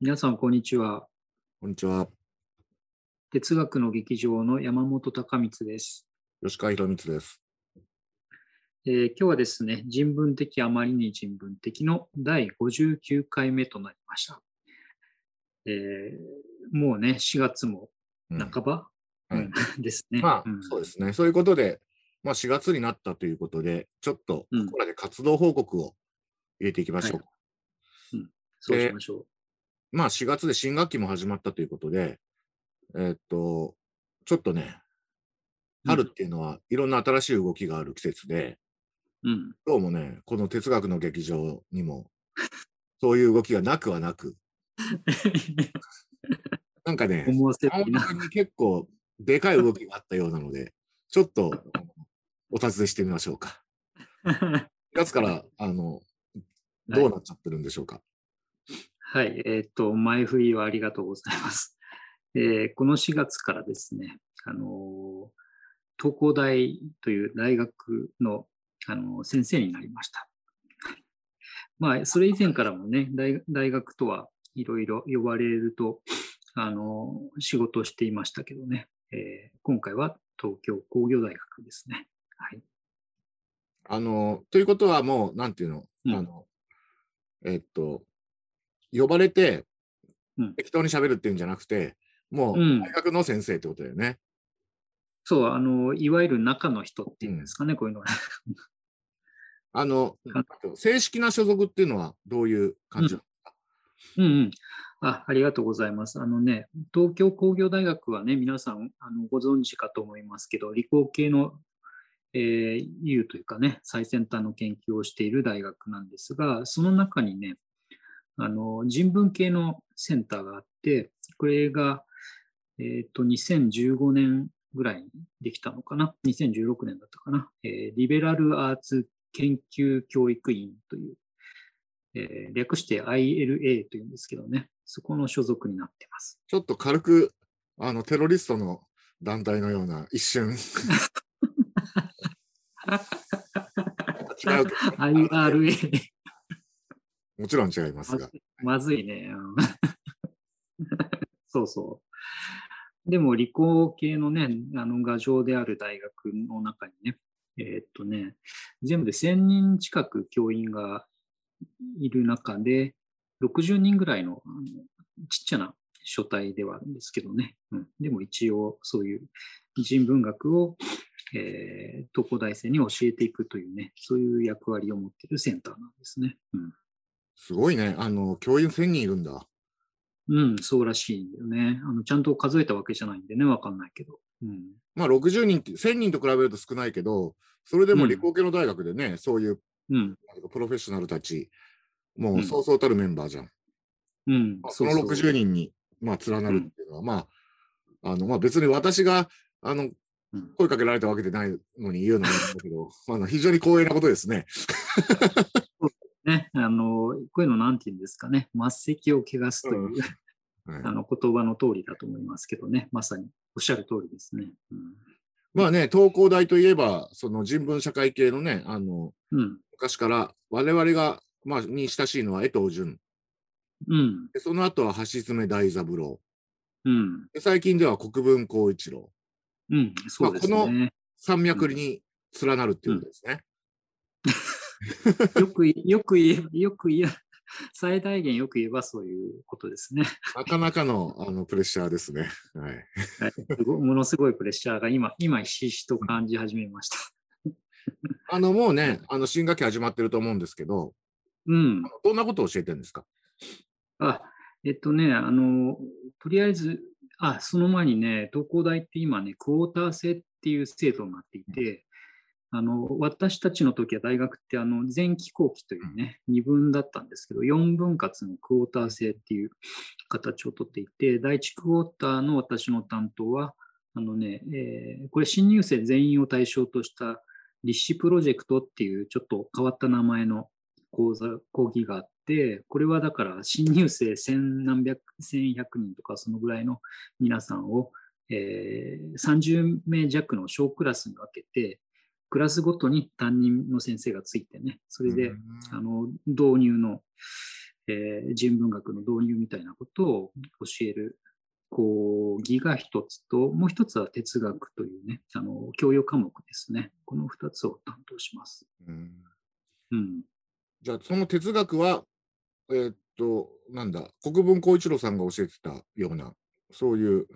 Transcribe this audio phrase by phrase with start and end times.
[0.00, 1.08] 皆さん、こんにちは。
[1.60, 2.06] こんにちは。
[3.32, 6.06] 哲学の劇場の山本隆光です。
[6.40, 7.42] 吉川博光です。
[8.86, 14.40] えー今日はですね、人文的あまりに人文的の第59回目となりました。
[15.66, 16.16] えー
[16.70, 17.88] もうね、4月も
[18.30, 18.88] うん半ば、
[19.30, 19.50] はいうん
[19.82, 20.20] ですね。
[20.20, 21.12] まあ、うんそうですね。
[21.12, 21.80] そういうことで、
[22.22, 25.96] まあ、4月になったということで、ちょっと、こうんこらで活動報告を
[26.60, 27.24] 入れていきましょう。
[28.60, 29.26] そうしましょ
[29.90, 32.18] まあ、4月で新学期も始まったということで、
[32.94, 33.74] えーっと、
[34.26, 34.76] ちょっとね、
[35.84, 35.88] う。
[35.88, 38.58] 春っていうのはいろんな新しい動きがある季節で、
[39.24, 39.54] うん。
[39.66, 42.10] どうもね、この哲学の劇場にも、
[43.00, 44.36] そういう動きがなくはなく、
[46.84, 47.26] なんかね、
[48.30, 48.86] 結構
[49.18, 50.74] でかい動きがあったようなので、
[51.08, 51.64] ちょっと
[52.50, 53.62] お尋ねしてみましょうか。
[54.24, 56.02] 4月からあの
[56.88, 58.02] どうなっちゃってるんでしょうか？
[59.10, 61.78] はい、えっ、と、前振りはありがとうございます。
[62.36, 65.30] えーこの4月からですね、あのー
[65.98, 68.46] 東工大という大学の、
[68.86, 70.28] あのー先生になりました。
[71.78, 76.02] まあ、それ以前からもね、大大学とはいろいろ呼ばれると、
[76.52, 82.10] あのー仕事をしていましたけどね、えー今回は東京工業大学ですね。
[82.36, 82.62] はい。
[83.84, 86.46] あのということはもう、なんていうの、うんあの
[87.46, 88.04] えっと、
[88.92, 89.64] 呼ばれて
[90.38, 91.96] うん適当に喋るっていうんじゃなくて、
[92.30, 94.18] もううん大学の先生ってことだよね。
[95.24, 98.06] そう、あのーいわゆる中の人っていうんですかね、こういうのは。
[99.72, 103.20] あのうん正式な所属っていうのはどういう感じな
[104.18, 104.24] の？
[104.24, 104.50] うんうん。
[105.00, 106.20] あありがとうございます。
[106.20, 111.60] あのね、東京工業大学はね、皆さんあのご存知かと思いますけど、理工系の、
[112.32, 117.56] えー、優というかね、最先端の研究をしている大学なんですが、その中にね、
[118.38, 122.04] あの人文系のセンターがあって、これが、
[122.78, 125.08] えっと2015年ぐらいに
[125.40, 131.14] できたのかな、2016年だったかな、えーリベラルアーツ研究教育院という、
[132.14, 136.40] えー略して ILA というんですけどね、そこの所属になってます。
[136.46, 137.34] ちょっと軽く
[137.78, 138.82] あのテロリストの
[139.20, 140.50] 団体のような一瞬。
[144.38, 144.66] 違う
[144.98, 146.10] IRA、
[147.38, 148.28] もちろん違いますが。
[148.62, 149.30] まずいね。
[151.46, 152.02] そうそ
[153.06, 153.10] う。
[153.10, 157.16] でも理工系のね、あの牙城である大学の中にね、
[157.56, 158.36] えーっとね、
[158.82, 161.06] 全部で1000人近く教員が
[161.98, 162.94] いる中で、
[163.42, 164.64] 60人ぐらいのあの
[165.28, 169.22] ちっちゃな書体ではあるんですけどね、うん、でも一応そういう
[169.76, 170.76] 人文学を、
[171.34, 176.36] えー東工大生に教えていくというね、そういう役割を持っているセンターなんですね。
[176.52, 176.72] うん
[177.38, 177.94] すごいね。
[177.98, 179.46] あの、教員1000人いるんだ。
[180.28, 181.80] うん、そうらしいんだよね。
[181.82, 184.18] あのちゃんと数えたわけじゃないんでね、わかんないけど。
[184.42, 184.60] うん、
[184.94, 187.34] まあ、60人って、1000人と比べると少ないけど、
[187.64, 189.60] それでもうん理工系の大学でね、そういう
[189.90, 190.16] うん、
[190.50, 191.50] プロフェッショナルたち、
[192.16, 193.50] もううんそうそうたるメンバーじゃん。
[194.26, 195.32] うんまあ、その60人。
[195.32, 197.26] 人に、まあ、連なるっていうのは、ま
[198.02, 199.28] あ、あの、まあ、別に私が、
[199.62, 199.94] あの、うん
[200.58, 204.44] 声かけられたわけでないのに言うのもだけど、 まあ、非常に光栄なことですね。
[206.28, 210.10] ね、あの、こういうのなんて言うんですかね、末席を汚すという、うんはい
[210.84, 213.24] あの言葉の通りだと思いますけどね、まさに
[213.56, 214.50] おっしゃる通りですね。
[215.54, 222.98] まあね、東工大といえば、その人文社会系のね、あの、うん、うん、昔から我々が、まあ、に親しいのは江藤淳。
[223.88, 226.20] うん、でその後は橋爪大三郎。
[226.84, 229.10] うん、で最近では国分光一郎。
[229.70, 230.92] うん、そうですまあこね。
[231.16, 232.02] 山脈に
[232.42, 233.40] 連なるっていうことですね。
[235.40, 237.10] よく、よく言えば、よく言えば、
[237.72, 240.04] 最大限よく言えばそういうことですね。
[240.36, 242.28] なかなかのあのプレッシャーですね。
[242.54, 242.72] はい。
[242.72, 246.98] はいものすごいプレッシャーが今、今、ひしひしと感じ始めました。
[248.30, 250.94] あの、もうね、あの、新学期始まってると思うんですけど、
[251.46, 251.82] うん。
[252.04, 253.06] どんなことを教えてるんですか？
[253.98, 254.20] あ、
[254.64, 255.78] えっとね、あの、
[256.18, 256.82] とりあえず、
[257.18, 261.86] あ、その前にね、東工大って今ね、クォーター制っていう制度になっていて、
[262.50, 269.50] あの、私たちの時は大学ってあの、前期後期というね、二分だったんですけど、四分割のクォーター制っていう
[270.08, 273.54] 形をとっていて、第一クォーターの私の担当は、
[273.94, 277.22] あのね、えーこれ新入生全員を対象とした
[277.64, 280.48] 立志プロジェクトっていうちょっと変わった名前の
[280.90, 286.80] 講座、講義があって、これはだから新入生千何百、千百人とかそのぐらいの
[287.20, 287.90] 皆さんを、
[288.30, 291.80] えー30名弱の小クラスに分けて、
[292.30, 295.38] クラスごとに担任の先生がついてね、それで、うん
[295.72, 297.02] あの導入の、
[297.86, 301.18] えー人文学の導入みたいなことを教える
[301.70, 306.92] 講義が一つと、もう一つは哲学というね、あの教養科目ですね。
[307.04, 308.66] この二つを担当します。
[308.86, 309.10] うん
[309.90, 310.22] うん。
[310.82, 312.04] じゃあ、その哲学は、
[312.70, 316.34] えーっと、なんだ、国分光一郎さんが教えてたような、
[316.70, 317.26] そういう、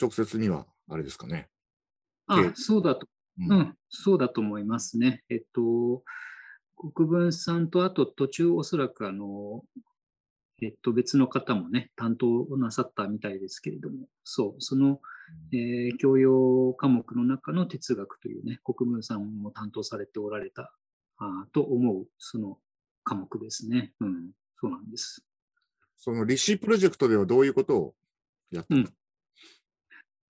[0.00, 1.48] 直接には、あれですかね。
[2.26, 3.06] あえ、そうだと、
[3.38, 5.24] うんうん、そうだと思いますね。
[5.30, 6.02] えっと、
[6.94, 9.64] 国分さんと、あと途中おそらくあの、
[10.60, 15.00] えっと、別の方もね、担当なさったみたいですけれども、そう、その、
[15.52, 20.72] えー教養科目の中の哲学というね、国分さんも担当されておられた
[21.18, 22.58] あーと思う、その
[23.04, 23.92] 科目ですね。
[24.00, 24.30] うん、
[24.60, 25.24] そうなんです。
[25.96, 27.94] その立志プロジェクトではどういうことを
[28.50, 28.92] やったの、うん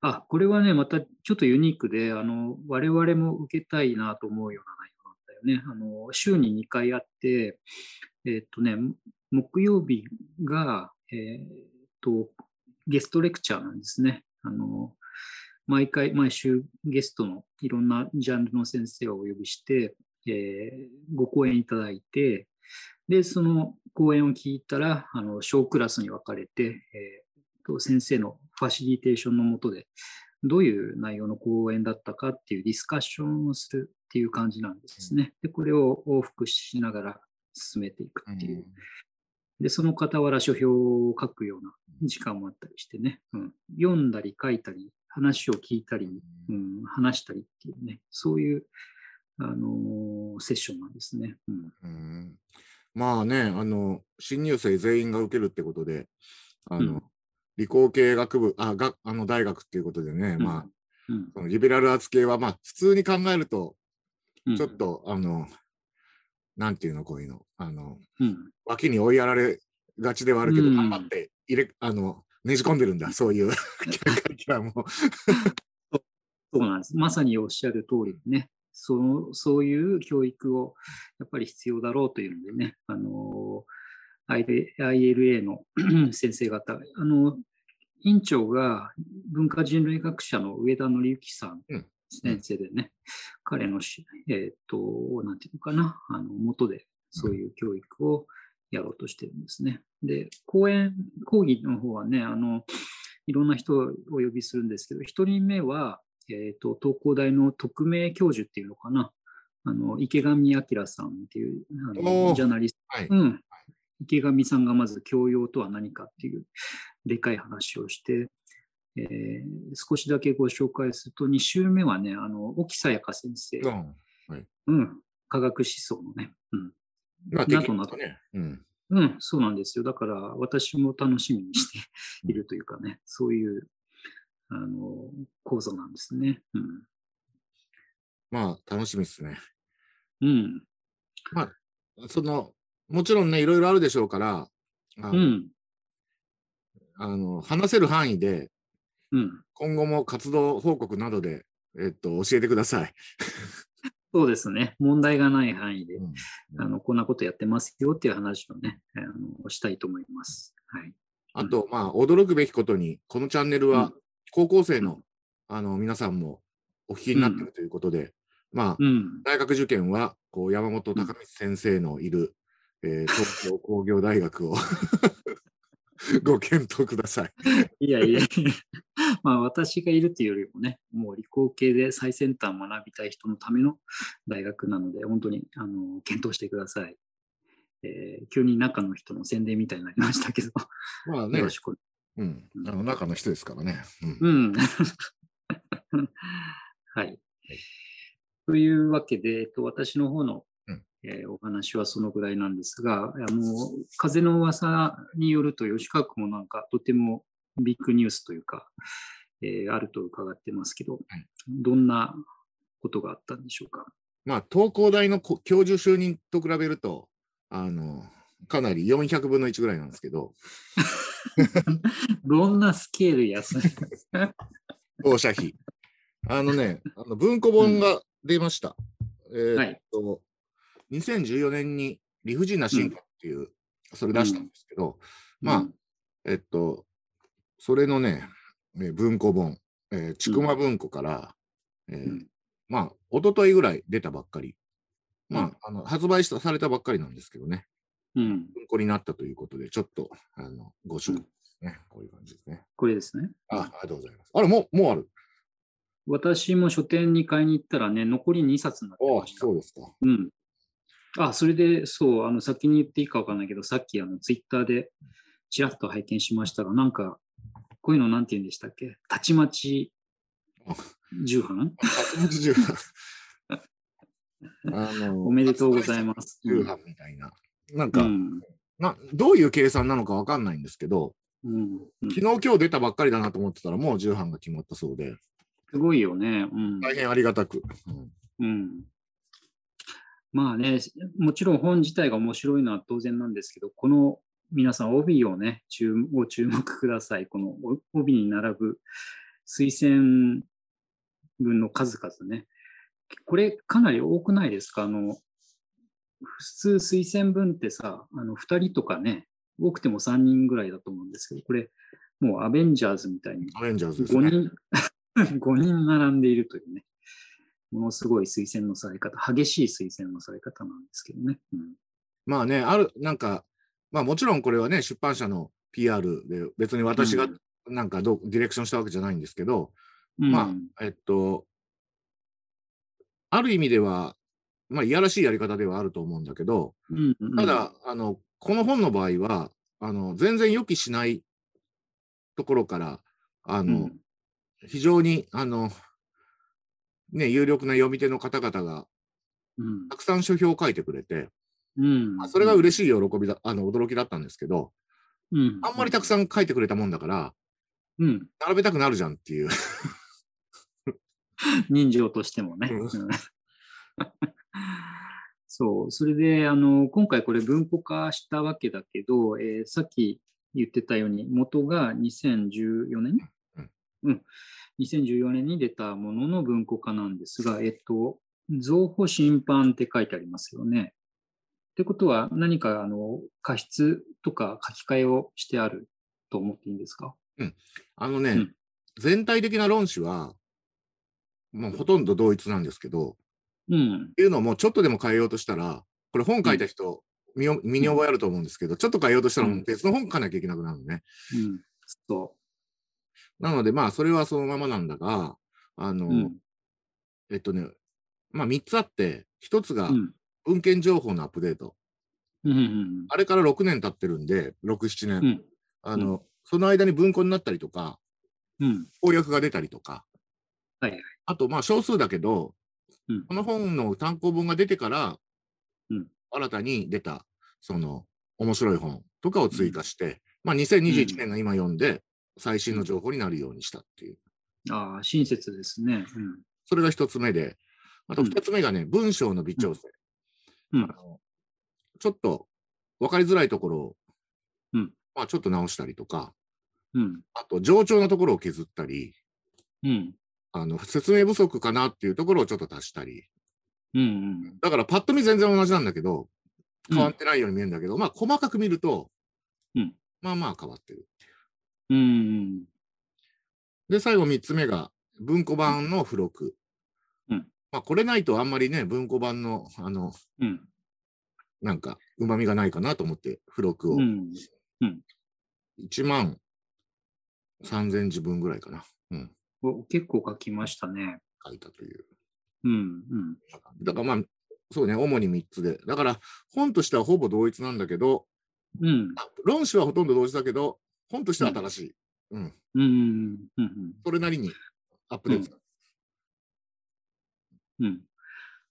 [0.03, 4.93] あ、これはね、またちょっとユニークで、あの、我々も受けたいなと思うような内
[5.47, 6.03] 容なんだよね。
[6.03, 7.59] あの、週に2回あって、
[8.25, 8.77] えっとね、
[9.31, 10.05] 木曜日
[10.45, 11.47] が、えっ
[12.01, 12.29] と、
[12.89, 14.25] ゲストレクチャーなんですね。
[14.43, 14.93] あの、
[15.69, 19.95] 毎回、毎週ゲストのいろんなジャンルの先生をお呼びして、
[20.27, 22.49] えーご講演いただいて、
[23.09, 27.22] で、その講演を聞いたら、あの、小クラスに分かれて、えー
[27.65, 29.87] と先生のファシリテーションのもとで、
[30.45, 35.33] どういう内容の講演だったかっていうディスカッションをするっていう感じなんですね。
[35.43, 37.21] で、これを往復しながら
[37.55, 38.65] 進めていくっていう。
[39.61, 41.73] で、その傍ら書評を書くような
[42.03, 48.65] 時間もあったりしてね、うん、読んだり書いたり、話を聞いたり、うん、話したりっていうね、そういう、
[49.39, 51.37] あのーセッションなんですね。
[51.49, 51.73] うん。
[51.83, 52.35] うん。
[52.95, 56.09] まあね、あの、新入生全員が受けるってことで、
[56.71, 57.03] あの、うん
[57.57, 60.43] 理工系学部、あ、が、あの大学っていうことでね、うん。
[60.43, 60.67] まあ、
[61.09, 61.31] うん。
[61.35, 63.77] そのリベラルアーツ系は、まあ、普通に考えると、
[64.47, 64.57] うん。
[64.57, 65.47] ちょっと、あの、
[66.57, 68.51] なんていうの、こういうの、あの、うん。
[68.65, 69.59] 脇に追いやられ
[70.01, 70.77] がちではあるけど、うん。
[70.77, 73.51] 頑張って入れ、あの、ねじ込んでるんだ、そうい う。
[76.53, 76.97] そうなんです。
[76.97, 80.75] まさにおっしゃる通りでね、そのそういう教育を
[81.19, 83.65] やっぱり必要だろうというのでね、あの
[84.33, 85.63] ILA の
[86.13, 87.37] 先生方、あの
[88.05, 88.93] 院長が
[89.31, 92.91] 文化人類学者の上田紀之さんうん先生でね、
[93.43, 98.27] 彼のし、えーっと、なんていうのかな、あの元でそういう教育を
[98.71, 99.81] やろうとしてるんですね。
[100.03, 100.95] で、講演、
[101.25, 102.65] 講義の方はね、あの、
[103.27, 109.11] いろんな人をお呼びするんですけど、一人目は、えっ、と、東工大の特命教授っていうのかな。
[109.65, 112.81] あの、池上彰さんっていう、あおのージャーナリスト。
[112.89, 113.07] はい。
[113.09, 113.41] うん。
[114.03, 116.45] 池上さんがまず教養とは何かっていう
[117.07, 118.29] でかい話をして、
[118.97, 119.43] えー
[119.75, 123.59] 少しだけご紹介すると、2週目はね、あの、沖さやか先生。
[123.59, 123.97] うん。
[124.67, 125.01] うん。
[125.29, 126.35] 科学思想のね。
[126.53, 126.73] うん。
[127.31, 128.19] まあ、などなどね。
[128.35, 128.67] うん。
[128.91, 129.85] うん、そうなんですよ。
[129.85, 131.79] だから私も楽しみにして
[132.29, 133.67] いるというかね、そういう
[134.51, 135.09] あの
[135.43, 136.43] 構造なんですね。
[136.53, 136.83] うん。
[138.31, 139.39] まあ、楽しみですね。
[140.21, 140.63] うん。
[142.09, 142.53] その、
[142.89, 144.49] もちろんね、いろいろあるでしょうから、
[145.01, 145.49] あの、うん。
[146.95, 148.51] あの話せる範囲で、
[149.13, 149.43] うん。
[149.55, 151.45] 今後も活動報告などで、
[151.79, 152.93] えっと、教えてください。
[154.15, 154.77] そうですね。
[154.79, 156.15] 問題がない範囲で、うん
[156.59, 159.01] あのこんなことやってますよっていう話をね、あ
[159.43, 160.55] のしたいと思います。
[160.67, 160.93] はい。
[161.33, 163.93] あと、まあ、驚くべきことに、このチャンネルはうん
[164.35, 165.03] 高校生の,、
[165.49, 166.41] あの皆さんも
[166.89, 168.13] お聞きになっているということで、
[168.51, 169.23] まあ、うん。
[169.25, 172.35] 大学受験はこう山本隆光先生のいる、
[172.83, 174.57] えー東京工業大学を
[176.25, 177.33] ご検討ください。
[177.81, 178.21] いやいや、
[179.23, 183.79] まあ私がいるというよりもね、もう理工系で最先端を学びたい人のための
[184.27, 186.97] 大学なので、本当にあの検討してください。
[187.85, 190.51] えー急に中の人の宣伝みたいになりましたけど、
[191.07, 191.79] まあねよろ、しく。
[192.17, 193.83] うん、あの中の人ですからね。
[194.21, 194.53] うんうん。
[196.95, 197.21] はい。
[198.47, 200.43] というわけで、えっと、私の方の、うん
[201.05, 207.25] えーお話はそのぐらいなんですが、あの風の噂によると、吉川君もなんかとても
[207.61, 208.69] ビッグニュースというか、
[209.43, 211.01] えーあると伺ってますけど、
[211.49, 212.15] どんな
[212.81, 213.87] ことがあったんでしょうか？
[214.25, 217.09] まあ、東工大のこ教授就任と比べると、
[217.51, 218.05] あの、
[218.47, 220.33] かなり400分の1ぐらいなんですけど、
[222.25, 223.63] どんなスケール安い
[225.03, 225.55] 放射費。
[226.29, 228.77] あのね、あの文庫本が出ました。
[229.33, 230.21] えーはいっと、
[230.93, 233.49] 2014年に理不尽な進化っていう、
[233.95, 234.99] それ出したんですけど、
[235.41, 235.67] まあ、
[236.25, 236.85] えっと、
[237.59, 238.29] それのね、
[238.77, 239.59] えー文庫本、
[239.91, 241.35] えー、ちくま文庫から、
[241.89, 242.27] えーうん
[242.69, 244.57] まあ、一昨日ぐらい出たばっかり。
[245.29, 247.67] まあ、うんあの発売したされたばっかりなんですけどね。
[248.15, 248.47] うん。
[248.55, 252.63] 文庫になったということで、ちょっとあのご紹介ですね、こういう感じですね。
[252.77, 253.31] これですね。
[253.49, 254.31] あありがとうございます。
[254.35, 255.09] あれ、もう、もうある？
[256.07, 259.41] 私も書店に買いに行ったらね、残り2冊になってああました。
[259.41, 259.93] そうですか。
[260.01, 260.31] うん。
[261.19, 264.91] あ、それで、そう、あの、先に言っていいかわかんないけど、さっき、あの、ツイッターで、
[265.51, 267.19] ちらっと拝見しましたが、なんか、
[267.83, 268.97] こういうのなんて言うんでしたっけ？
[269.09, 269.93] たちまち
[271.25, 271.73] 重版
[272.17, 272.77] ？180
[274.73, 276.41] あのおめでとうございます。
[276.45, 277.31] 重版みたいな。
[277.75, 278.41] なんか、うん。
[278.79, 281.15] な、どういう計算なのかわかんないんですけど、
[281.45, 281.55] うん。
[282.03, 285.17] うん昨日今日出たばっかりだなと思ってたら、もう重版が決まったそうで、
[285.71, 286.49] すごいよね。
[286.53, 286.81] うん。
[286.81, 287.63] 大変ありがたく。
[287.89, 288.85] うんうん。
[290.33, 290.79] まあね、
[291.19, 294.19] もちろん本自体が面白いのは当然なんですけど、この
[294.51, 297.27] 皆さん帯をね、注ご注目ください。
[297.27, 298.79] このお帯に並ぶ
[299.47, 300.43] 推薦
[301.41, 302.47] 文の数々ね。
[303.27, 304.85] これかなり多くないですか？
[304.85, 305.17] あの、
[306.21, 309.27] 普通推薦文ってさ、あの2人とかね、
[309.61, 311.71] 多くても3人ぐらいだと思うんですけど、これ
[312.21, 314.31] もうアベンジャーズみたいにアベンジャーズです5ね。
[314.31, 314.51] 人、
[315.39, 316.85] 5人並んでいるというね、
[317.73, 321.39] ものすごい推薦のされ方、激しい推薦のされ方なんですけどね。
[321.53, 321.73] うん。
[322.27, 323.45] まあね、ある、なんか、
[323.91, 327.75] まあもちろんこれはね、出版社の PR で、別に私がうん。
[327.75, 329.73] なんかどうディレクションしたわけじゃないんですけど、
[330.19, 330.31] うん。
[330.31, 331.47] まあ、えっと、
[333.31, 334.17] ある意味では、
[334.69, 337.37] まあ、いやらしいやり方ではあると思うんだけど、うんうん。
[337.37, 339.51] ただ、あの、この本の場合は、
[339.81, 341.23] あの、全然予期しない
[342.37, 343.01] ところから、
[343.45, 343.99] あうの、ん。
[344.69, 345.71] 非常に、あの、
[347.13, 348.87] ね、有力な読み手の方々が
[349.59, 349.89] うん。
[349.89, 351.29] たくさん書評を書いてくれて、
[351.77, 352.17] うん。
[352.17, 354.73] まあそれが嬉しい喜びだ、あの、驚きだったんですけど、
[355.33, 355.61] うん。
[355.63, 357.33] あんまりたくさん書いてくれたもんだから、
[357.99, 358.27] うん。
[358.41, 359.49] 並べたくなるじゃんっていう。
[361.71, 362.71] 人情としてもね。
[365.47, 370.21] そう、それで、あの、今回これ文庫化したわけだけど、えーさっき
[370.55, 373.19] 言ってたように、元が2014年？
[373.57, 373.71] うん。
[374.05, 374.23] うん。
[374.85, 378.19] 2014年に出たものの文庫化なんですが、えっと、
[378.61, 380.95] 増補審判って書いてありますよね。
[381.73, 385.89] ってことは、何か、あの、過失とか書き換えをしてある
[386.31, 387.15] と思っていいんですか？
[387.97, 388.55] あのね、うん
[389.01, 390.35] 全体的な論旨は、
[391.53, 393.17] もうほとんど同一なんですけど、
[393.71, 394.15] うんっ。
[394.15, 397.03] ていうのもちょっとでも変えようとしたら、これ本書いた人、
[397.35, 401.03] 身を身に覚えあると思うんですけど、ちょっと変えようとしたら別の本書かなきゃいけなくなるのね。
[401.35, 401.61] うん。
[402.07, 402.37] そ
[403.39, 405.37] なのでまあそれはそのままなんだが、
[405.77, 406.11] あの、う。
[406.11, 406.33] うん。
[407.31, 407.69] えっとね、
[408.31, 410.13] まあ3つあって、1つがうん。
[410.45, 411.77] 文献情報のアップデート。
[412.45, 415.19] うんうんあれから6年経ってるんで、6、7年。
[415.19, 415.25] うん。
[415.27, 415.45] うん。
[415.83, 417.99] あの、その間に文庫になったりとか、
[418.61, 418.89] うん。
[419.01, 420.05] 翻訳が出たりとか、
[420.81, 422.55] はいはいあとまあ少数だけど、
[423.09, 425.19] うんこの本の単行本が出てから、
[425.91, 427.27] うん新たに出た、
[427.61, 428.07] その
[428.39, 432.03] 面白い本とかを追加して、まあ2021年の今読んで、
[432.39, 434.19] 最新の情報になるようにしたっていう。
[434.71, 436.05] ああ、親切ですね。
[436.65, 437.57] それが一つ目で、
[438.09, 439.89] あとうん二つ目がね、文章の微調整。
[440.73, 441.21] うんあの
[442.01, 442.49] ちょっと
[442.99, 443.97] 分かりづらいところを、
[444.73, 446.33] うんまあちょっと直したりとか、
[446.95, 447.21] うん。
[447.35, 449.15] あと冗長なところを削ったり、
[449.85, 450.15] うん。
[450.53, 453.25] あの説明不足かなっていうところをちょっと足したり。
[453.95, 454.01] うん。
[454.01, 454.59] うん。
[454.61, 456.27] だからパッと見全然同じなんだけど、うん
[456.91, 459.09] 変わってないように見えるんだけど、まあ細かく見ると、
[459.77, 460.99] うんまあまあ変わってる。
[461.01, 461.05] う
[461.95, 462.65] ん。
[463.89, 466.55] で、最後3つ目が文庫版の付録。
[467.29, 470.61] うんまあこれないとあんまりね、文庫版の、あの、うん。
[471.63, 474.31] なんか、旨味がないかなと思って、付録をうん。
[475.81, 476.39] 1万
[477.65, 478.85] 3000字分ぐらいかな。
[479.11, 479.31] うん。
[479.63, 481.21] お結構書きましたね。
[481.45, 482.05] 書いたという。
[482.65, 482.73] うん。
[482.73, 483.37] うん。
[483.83, 484.27] だからまあ、
[484.71, 485.79] そうね、主に3つで。
[485.87, 486.21] だから、
[486.55, 488.27] 本としてはほぼ同一なんだけど、
[488.81, 489.13] うん。
[489.17, 490.79] あ論旨はほとんど同時だけど、
[491.13, 491.95] 本としては新しい。
[492.31, 492.55] うん。
[492.75, 493.37] うん。
[493.59, 493.93] うん。
[494.05, 494.51] それなりに
[495.11, 495.57] アップデート。
[497.81, 498.01] うん。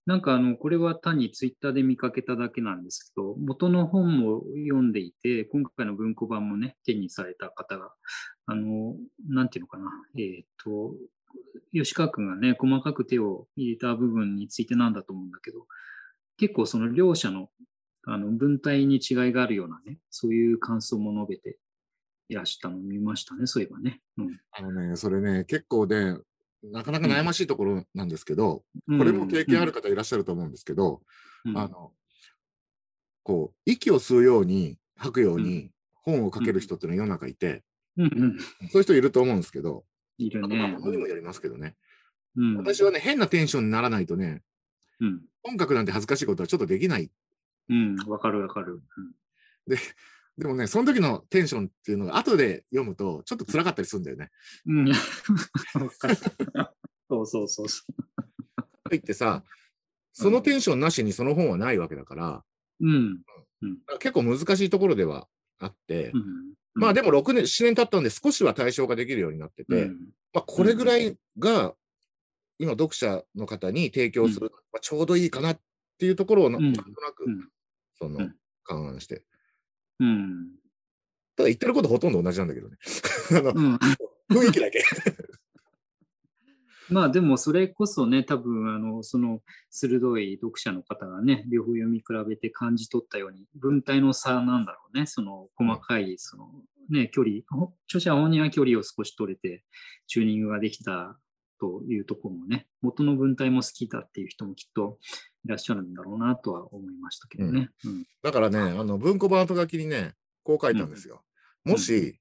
[0.08, 7.94] なんかあの、これは単にツイッターで見かけただけなんですけど、元の本も読んでいて、今回の文庫版もね、手にされた方が、
[8.48, 8.96] あの、
[9.30, 9.86] なんていうのかな、
[10.18, 10.96] えっ、と、
[11.72, 15.68] 吉川君がね、細かく手を入れた部分についてなんだと思うんだけど、
[16.38, 17.50] 結構その両者の
[18.04, 21.60] あの文体に違いがあるようなね、そういう感想も述べて
[22.32, 24.00] いらしたのを見ましたね、そういえばね。
[24.18, 26.18] うんあのね、それね、結構ね、
[26.64, 31.02] なかなか悩ましいところなんですけど、うんこれも経験ある方いらっしゃると思うんですけど、
[31.46, 31.92] うんあの、
[33.24, 35.72] こう、息を吸うように、吐くように
[36.04, 37.64] 本を書ける人っていうのは世の中いて、
[37.98, 39.84] うんうん、そういう人いると思うんですけど、
[40.18, 40.78] いるあとまあね。
[40.78, 41.76] 物にもよりますけどね。
[42.38, 44.42] うん、私はね、変なテンションにならないとね、
[45.02, 47.10] うん本書くなんて恥ずかしいことはちょっとできない。
[47.70, 48.82] うん、わかるわかる。
[49.68, 49.78] で、
[50.42, 54.32] でもね、その時のテンションっていうのが後で読むとちょっと辛かったりするんだよね。
[54.66, 54.88] うん。
[57.08, 57.94] そうそうそうそう。
[58.90, 59.44] 入ってさ、
[60.14, 62.44] そのテンションなしにその本はないわけだから、
[62.80, 63.22] うん。
[64.00, 65.28] 結構難しいところでは
[65.60, 66.56] あって、うん。
[66.74, 71.76] まあでも6年、7年経ったんで少しは対象化できるようになってて、うんまあこれぐらいが
[72.58, 75.62] 今読者の方に提供する、まあ、ちょうどいいかなっ
[76.00, 77.50] ていうところをな,、うんんとなく、うん
[78.00, 79.24] そのうん勘案して。
[80.02, 80.56] うん。
[81.38, 82.78] ただ言ってることほとんど同じなんだけどね。
[83.38, 83.76] あのうん。
[84.30, 84.84] 雰囲気だけ。
[86.90, 96.52] まあでもそれこそね、多分あのその鋭い読者の方がね、両方読み比べて感じ取ったように、文体の差なんだろうね、その細かいその、
[96.90, 99.64] ね、距離、ほ著者本人は距離を少し取れて、
[100.08, 101.18] チューニングができた
[101.62, 104.98] というところもね、元の文体も好きだっていう人もきっと
[105.44, 107.70] いらっしゃるんだろうなとは思いましたけどね。
[107.86, 111.24] うんだからね、あの文庫版後書きにね、こう書いたんですよ。
[111.64, 112.20] もし、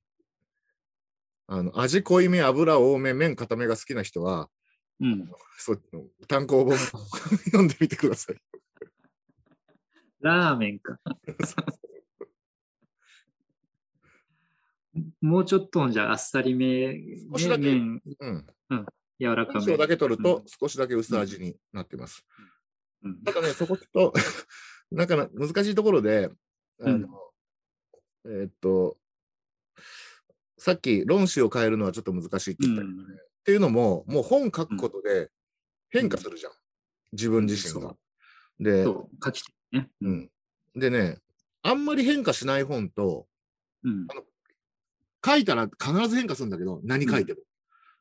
[1.46, 4.48] あの味濃いめ、油多め、麺固めが好きな人は、
[5.00, 5.82] うん、そう
[6.26, 8.36] 単行本 読んでみてください。
[10.20, 10.98] ラーメンか。
[15.20, 18.46] もうちょっとじゃああっさりめ、ね少しだけ麺うん。
[19.18, 19.60] 柔らかめ。
[19.60, 22.24] 文章だけ取ると少しだけ薄味になってます。
[22.38, 22.59] うん
[23.24, 24.12] ただね、そこちょっと、
[24.90, 26.30] なんかな難しいところで、
[26.80, 27.32] あの、
[28.24, 28.98] えーっと、
[30.58, 33.04] さっき論旨を変えるのはちょっと難しいって言ったけどね。
[33.08, 35.30] うんっていうのも、もう本書くことで
[35.88, 36.52] 変化するじゃん。
[37.12, 37.96] 自分自身が。
[38.60, 39.90] で、書き手ね。
[40.02, 40.30] うん。
[40.76, 41.18] でね、
[41.62, 43.26] あんまり変化しない本と、
[43.82, 44.06] うん。
[45.24, 47.40] 書いたら必ず変化するんだけど、何書いても。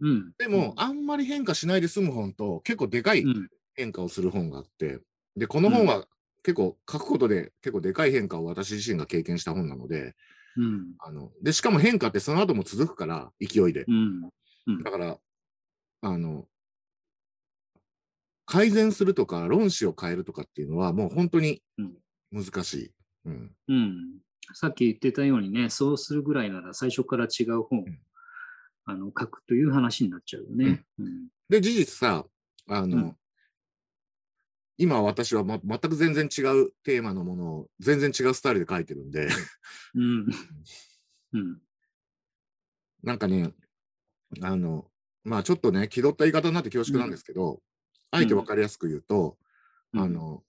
[0.02, 0.32] うん。
[0.38, 5.00] でも、あんまり変化しないで済む本と、結構でかいうん、変化をする本があって、
[5.38, 6.06] で、この本は
[6.44, 10.16] 結構書くことで結構でかい変化を私自身が経験した本なので、
[10.58, 10.94] うん。
[11.00, 13.86] あの、で、しかも変化ってその後も続くから、勢いで。
[13.88, 14.30] うん。
[14.68, 15.18] うんだから、
[16.02, 16.46] あの、
[18.46, 21.62] 改善するとか、論旨を変えるとかっていうのは、もう本当に
[22.32, 22.92] 難しい。
[23.26, 23.52] うん。
[23.68, 24.20] うん。
[24.54, 28.00] さっき言ってたようにね、そうするぐらいなら最初から違う本をうん
[28.86, 30.84] あの書くという話になっちゃうよね。
[30.98, 31.28] うん。
[31.48, 32.26] で、事実さ、
[32.68, 33.16] あの、うん
[34.80, 39.28] 今私は、ま、全く全然違うテーマのものを全然違うスタイルで書いてるんで、
[39.94, 40.28] うん。
[41.34, 41.62] うん。
[43.04, 43.52] なんかね、
[44.42, 44.86] あの、
[45.24, 47.62] まあちょっとね、気取った言い方になって恐縮なんですけど、
[48.12, 49.38] あえて分かりやすく言うと、
[49.94, 50.44] うんあ、の、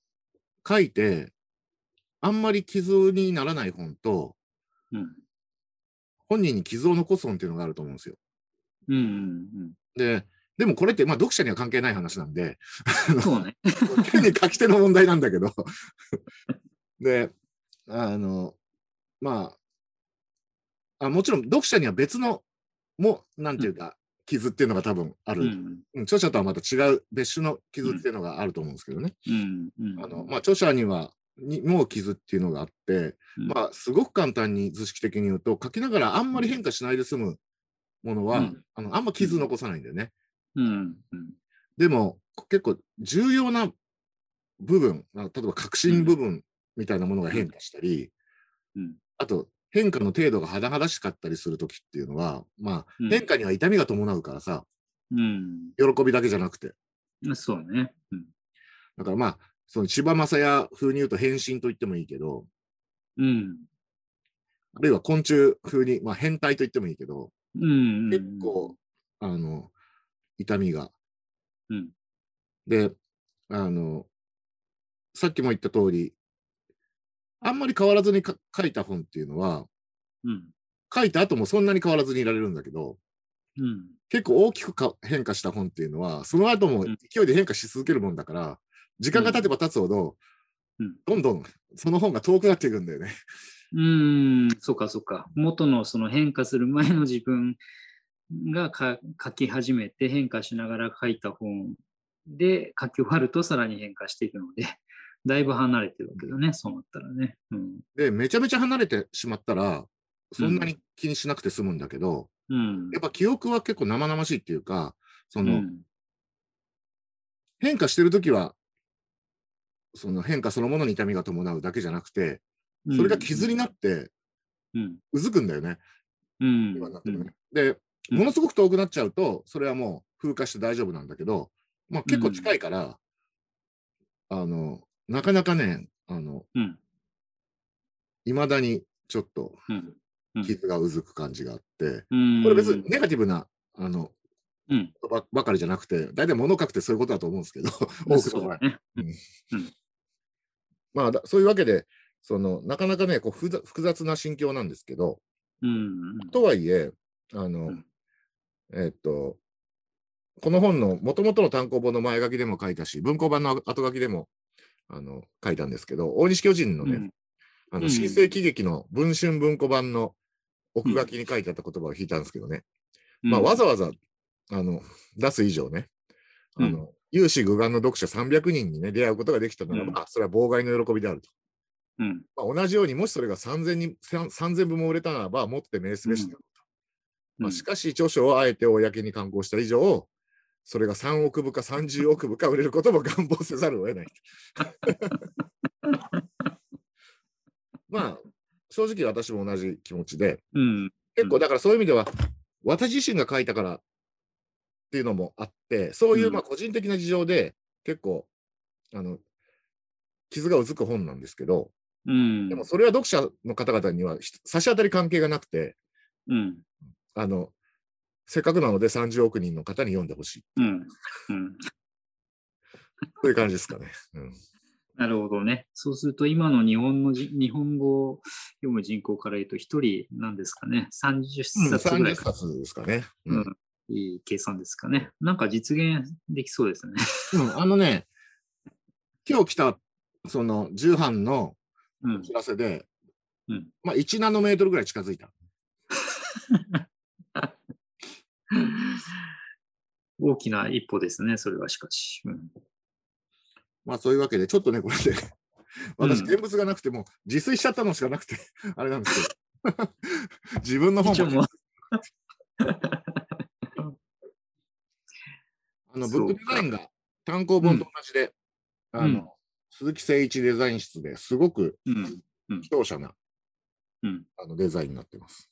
[0.68, 1.32] 書いて、
[2.20, 4.36] あんまり傷にならない本と、
[4.92, 5.16] うん。
[6.28, 8.14] 本人に傷を残す本っていうのがあると思うんですよ。
[8.88, 8.96] うん。
[8.96, 9.72] うん。
[9.96, 10.24] で、
[10.60, 12.58] でもこれって、まあ読者には関係ない話なんで、
[13.14, 13.22] うん。
[13.22, 13.56] そうね。
[14.12, 15.54] 単に書き手の問題なんだけど、
[17.00, 17.30] で、
[17.88, 18.54] あの、
[19.22, 19.54] ま
[20.98, 22.42] あ、あもちろん読者には別の、
[22.98, 23.96] も、なんていうか、
[24.26, 25.44] 傷っていうのが多分ある。
[25.44, 25.82] うん。
[25.94, 29.14] うん著者とはまた違う別種の傷っていうのがあると思うんですけどね。
[29.26, 29.70] うん。
[29.80, 30.04] うん。
[30.04, 37.38] あのまあ、著者にはにもう傷っていうのがあって、うんまあ、すごく簡単に図式的に言うと書きながらあんまり変化しないで済む
[38.02, 40.12] ものは、うんあのあんま傷残さないんだよね。
[40.56, 40.96] うん。
[41.12, 41.30] うん。
[41.76, 43.70] でも結構重要な
[44.60, 46.42] 部分あ例えば革新部分
[46.76, 48.10] みたいなものが変化したり、
[48.76, 48.94] うん。
[49.18, 54.64] あと変化の程度が甚だしかったりするときっていうのは、まあ、うん変化には痛みが伴うからさ
[55.12, 55.72] うん。
[55.76, 56.72] 喜びだけじゃなくて
[57.34, 57.92] そうね。
[58.12, 58.24] うん。
[58.96, 62.44] だからまあその千葉雅也風に言うと変身と言ってもいいけど
[63.16, 63.56] うん。
[64.76, 68.10] あるいは昆虫風に、まあ、変態と言ってもいいけど、うん。
[68.10, 68.76] 結構、
[69.18, 69.70] あの、
[70.40, 70.90] 痛みが。
[71.68, 71.90] うん。
[72.66, 72.90] で、
[73.50, 74.06] あの、
[75.14, 76.14] さっきも言った通り、
[77.40, 79.66] あんまり変わらずにか書いた本っていうのは、
[80.24, 80.44] うん。
[80.92, 82.96] 書いた後もそんなに変わらずにいられるんだけど、
[83.58, 83.86] うん。
[84.08, 88.58] 結構大きくか変化した本っていうのは、その後もうん勢いで変化し続けるもんだから、
[88.98, 90.16] 時間が経てば経つほど、
[90.78, 91.42] うんどんどん
[91.76, 93.12] その本が遠くなっていくんだよね。
[93.72, 95.26] うーん、そうかそうか。
[95.34, 97.56] 元のその変化する前の自分
[98.52, 101.74] がか書き始めて変化しながら書いた本
[102.26, 104.66] で書き終わるとさらに変化していくので、
[105.26, 107.36] だいぶ離れてるわけだね、そうなったらね。
[107.50, 107.80] うん。
[107.94, 109.86] で、めちゃめちゃ離れてしまったら、
[110.32, 112.90] そんなに気にしなくて済むんだけど、うん。
[112.92, 114.94] やっぱ記憶は結構生々しいっていうか、
[115.28, 115.82] そうの、ん。
[117.58, 118.54] 変化してるときは、
[119.94, 122.40] その変化そのものに痛みが伴うだけじゃなくて、
[122.96, 124.10] それが傷になって
[124.74, 124.98] うん。
[125.12, 125.78] うずくんだよね、
[126.38, 126.74] うん。
[126.76, 127.34] 今になってもね。
[127.52, 127.76] で、
[128.10, 131.50] ものすごく遠くなっちゃうと、それはもう風化して大丈夫なんだけど、
[131.88, 132.98] まあ結構近いから、
[134.28, 136.78] あの、なかなかね、あの、うん。
[138.24, 139.96] 未だにちょっとうん。
[140.36, 140.44] うん。
[140.44, 142.42] 傷がうずく感じがあって、うん。
[142.42, 144.12] これ別にネガティブな、あの、
[144.68, 144.92] うん。
[145.10, 147.70] ばばかりじゃなくて、大体物書くってそういうことだと思うんですけど、
[148.06, 148.58] 多くの。
[150.94, 151.86] まあ、だそういうわけで、
[152.22, 155.20] そのなかなかね、こう複雑複雑な心境なんですけど、
[155.62, 156.18] うん。
[156.30, 156.92] とはいえ、
[157.32, 157.84] あの、うん
[158.72, 159.36] えっと、
[160.42, 164.28] この本のもともとの単行本の前書きでも書いたし、文庫版の後書きでも
[164.88, 167.10] あの書いたんですけど、大西巨人のね、うん
[167.72, 170.14] あのうん新世紀劇の文春文庫版の
[170.74, 172.64] 奥書きに書いてあった言葉を引いたんですけどね、
[173.22, 173.90] まあ、わざわざ
[174.50, 174.80] あの
[175.16, 175.88] 出す以上ね、
[176.56, 181.30] あうんの有志具眼の読者300人にね、出会うことができたならば、うんそれは妨害の喜びであると。
[181.98, 182.22] うん。
[182.36, 186.36] まあ、同じように、もしそれが3000人3000部も売れたならば、もって名すべしだ。
[187.40, 190.06] まあ、しかし、著書をあえて公に刊行した以上、
[190.62, 194.06] それが3億部か30億部か売れることも願望せざるを得ない。
[197.88, 198.20] まあ、
[198.68, 200.92] 正直私も同じ気持ちで、うん。
[201.14, 202.06] 結構だからそういう意味では、
[202.62, 203.82] 私自身が書いたからっ
[204.90, 208.28] ていうのもあって、そういううんまあ個人的な事情で結構、
[208.92, 209.18] あの、
[210.28, 211.72] 傷がうずく本なんですけど、
[212.04, 212.50] うん。
[212.50, 215.74] でもそれは読者の方々にはひ差し当たり関係がなくて、
[216.28, 216.58] うん。
[217.14, 217.52] あの、
[218.26, 220.44] せっかくなので30億人の方に読んでほしい。
[220.56, 220.64] うん。
[220.64, 221.56] うん。
[223.22, 223.90] そういう感じですかね。
[224.14, 224.32] うん、
[224.96, 225.66] なるほどね。
[225.74, 228.20] そうすると、今の日本のじ日本語を
[228.60, 232.32] 読む人口から言うと、一人なんですかね、30冊ぐらい30か。
[232.32, 233.04] 冊ですかね。
[233.26, 233.56] ううんん。
[233.88, 235.10] いい計算ですかね。
[235.20, 236.92] なんか実現できそうですね。
[237.34, 238.06] うんあのね、
[239.28, 239.78] 今日来た
[240.28, 241.56] その重版の
[242.02, 242.22] うん。
[242.22, 242.86] 知らせで、
[243.48, 245.32] うんまあ1ナノメートルぐらい近づいた。
[250.20, 252.22] 大きな一歩ですね、それはしかし。
[252.24, 252.50] うん、
[253.84, 255.12] まあそういうわけで、ちょっとね、これで、
[255.96, 258.36] 私、うん現物がなくても、自炊しちゃったのしかなくて、
[258.76, 259.28] あれなんです
[259.64, 259.94] けど、
[260.56, 261.46] 自分の本もも、
[265.92, 266.90] あの、ブックデザインが
[267.24, 268.34] 単行本と同じで、
[268.92, 269.28] あの、うん。
[269.70, 271.90] 鈴木誠一デザイン室ですごくう
[272.54, 272.62] ん。
[272.62, 273.14] 強者な、
[274.02, 274.26] うん。
[274.36, 275.49] あのデザインになってます。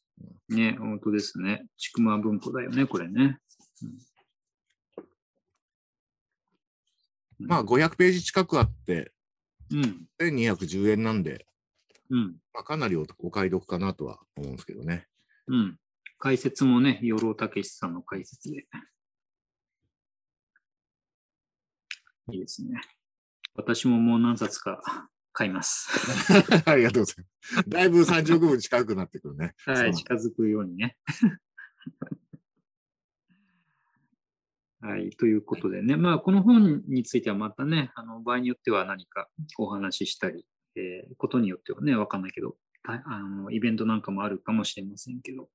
[0.49, 1.67] ね、本当ですね。
[1.77, 3.39] ちくま文庫だよね、これね。
[3.83, 3.99] うん
[7.39, 9.13] まあ、500ページ近くあって、
[9.71, 10.07] うん。
[10.21, 11.47] 1210円なんで、
[12.11, 12.37] うん。
[12.53, 15.07] まあ、かなりおお買い得かなとは思うんですけどね。
[15.47, 15.79] うん。
[16.19, 18.67] 解説もね、養老たけしさんの解説で。
[22.33, 22.81] いいですね。
[23.55, 25.89] 私ももう何冊か買います。
[26.67, 27.69] ありがとうございます。
[27.69, 29.55] だいぶ30億分近くなってくるね。
[29.67, 30.97] はい、近づくようにね。
[34.81, 45.49] はい、ということでね、まあ、この本についてはまたね、あの場合によっては何かお話ししたり、えーことによってはね、わかんないけど、たあのイベントなんかもあるかもしれませんけど、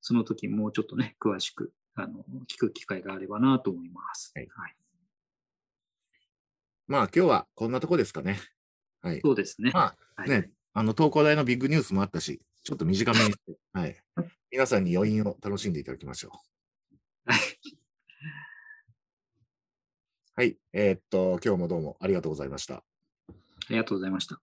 [0.00, 4.32] その時もうちょっとね、詳しくあの聞く機会があればなと思います。
[4.34, 4.76] はいはい、
[6.88, 8.40] まあ、今日はこんなとこですかね。
[9.02, 9.20] はい。
[9.22, 9.70] そうですね。
[9.74, 13.96] まあ、はいね、あの、東工大のビッグニュースもあったし、ちょっと短めにして、 はい。
[14.50, 16.30] 皆さんに余韻を楽しんでいただきましょ
[17.26, 17.32] う。
[17.32, 17.40] はい
[20.34, 20.56] はい。
[20.72, 22.76] えーっと、今日もどうもありがとうございました。
[22.76, 22.82] あ
[23.68, 24.40] りがとうございました。